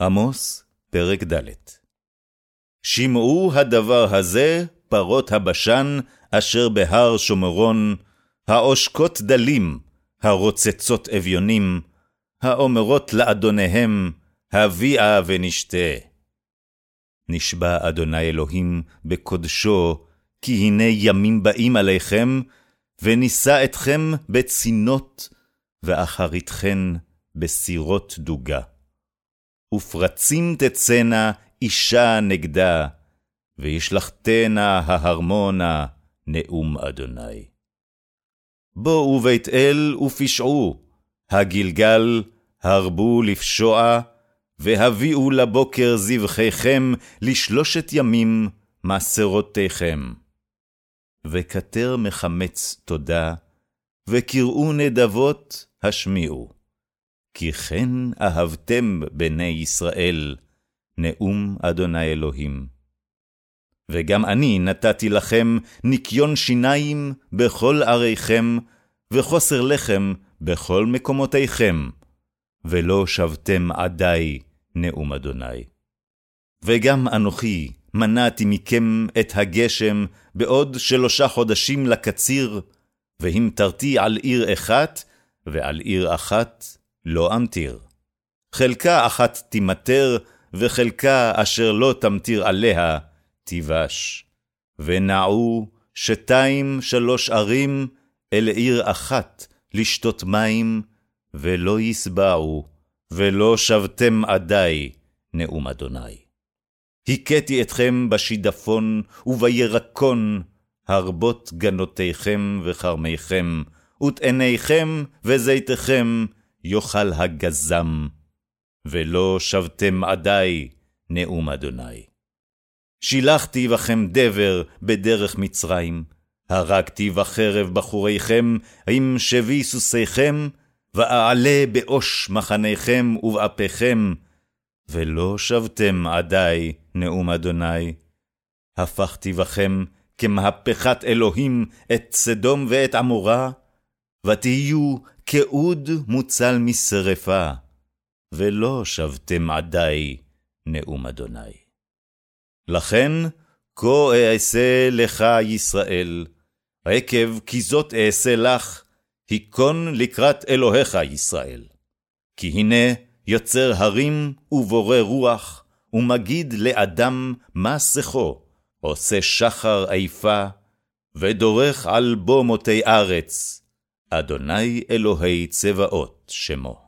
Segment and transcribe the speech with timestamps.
[0.00, 1.50] עמוס, פרק ד'
[2.82, 5.98] שמעו הדבר הזה, פרות הבשן,
[6.30, 7.96] אשר בהר שומרון,
[8.48, 9.78] העושקות דלים,
[10.22, 11.80] הרוצצות אביונים,
[12.42, 14.12] האומרות לאדוניהם,
[14.52, 15.98] הביאה ונשתה.
[17.28, 20.04] נשבע אדוני אלוהים בקודשו,
[20.42, 22.40] כי הנה ימים באים עליכם,
[23.02, 25.28] ונישא אתכם בצינות,
[25.82, 26.78] ואחריתכן
[27.34, 28.60] בסירות דוגה.
[29.74, 31.32] ופרצים תצאנה
[31.62, 32.88] אישה נגדה,
[33.58, 35.86] וישלחתנה ההרמונה,
[36.26, 37.44] נאום אדוני.
[38.76, 40.80] בואו בית אל ופשעו,
[41.30, 42.22] הגלגל
[42.62, 44.00] הרבו לפשוע,
[44.58, 48.48] והביאו לבוקר זבחיכם לשלושת ימים
[48.84, 50.12] מעשרותיכם.
[51.26, 53.34] וכתר מחמץ תודה,
[54.08, 56.55] וקראו נדבות השמיעו.
[57.38, 57.88] כי כן
[58.20, 60.36] אהבתם בני ישראל,
[60.98, 62.66] נאום אדוני אלוהים.
[63.90, 68.58] וגם אני נתתי לכם ניקיון שיניים בכל עריכם,
[69.12, 71.88] וחוסר לחם בכל מקומותיכם,
[72.64, 74.38] ולא שבתם עדי,
[74.74, 75.64] נאום אדוני.
[76.64, 82.60] וגם אנוכי מנעתי מכם את הגשם בעוד שלושה חודשים לקציר,
[83.22, 85.04] והמטרתי על עיר אחת,
[85.46, 86.75] ועל עיר אחת
[87.06, 87.78] לא אמטיר.
[88.54, 90.18] חלקה אחת תימטר,
[90.54, 92.98] וחלקה אשר לא תמטיר עליה,
[93.44, 94.26] תיבש.
[94.78, 97.86] ונעו שתיים שלוש ערים
[98.32, 100.82] אל עיר אחת לשתות מים,
[101.34, 102.68] ולא יסבעו,
[103.10, 104.92] ולא שבתם עדי,
[105.34, 106.16] נאום אדוני.
[107.08, 110.42] הכיתי אתכם בשידפון ובירקון,
[110.88, 113.62] הרבות גנותיכם וכרמיכם,
[114.02, 116.26] וטעניכם וזיתכם,
[116.66, 118.06] יאכל הגזם,
[118.86, 120.68] ולא שבתם עדי,
[121.10, 122.06] נאום אדוני.
[123.00, 126.04] שילחתי בכם דבר בדרך מצרים,
[126.50, 128.56] הרגתי בחרב בחוריכם,
[128.90, 130.48] עם שבי סוסיכם,
[130.94, 134.14] ואעלה באוש מחניכם ובאפיכם,
[134.88, 137.94] ולא שבתם עדי, נאום אדוני.
[138.76, 139.84] הפכתי בכם
[140.18, 143.50] כמהפכת אלוהים את סדום ואת עמורה,
[144.26, 144.96] ותהיו
[145.26, 147.50] כאוד מוצל משרפה,
[148.34, 150.16] ולא שבתם עדי,
[150.66, 151.52] נאום אדוני.
[152.68, 153.12] לכן,
[153.76, 156.26] כה אעשה לך ישראל,
[156.84, 158.82] עקב כי זאת אעשה לך,
[159.30, 161.64] היכון לקראת אלוהיך ישראל.
[162.36, 162.94] כי הנה
[163.26, 168.42] יוצר הרים ובורא רוח, ומגיד לאדם מה שכו,
[168.80, 170.46] עושה שחר עיפה,
[171.14, 173.62] ודורך על בו מותי ארץ,
[174.10, 176.85] אדוני אלוהי צבאות שמו.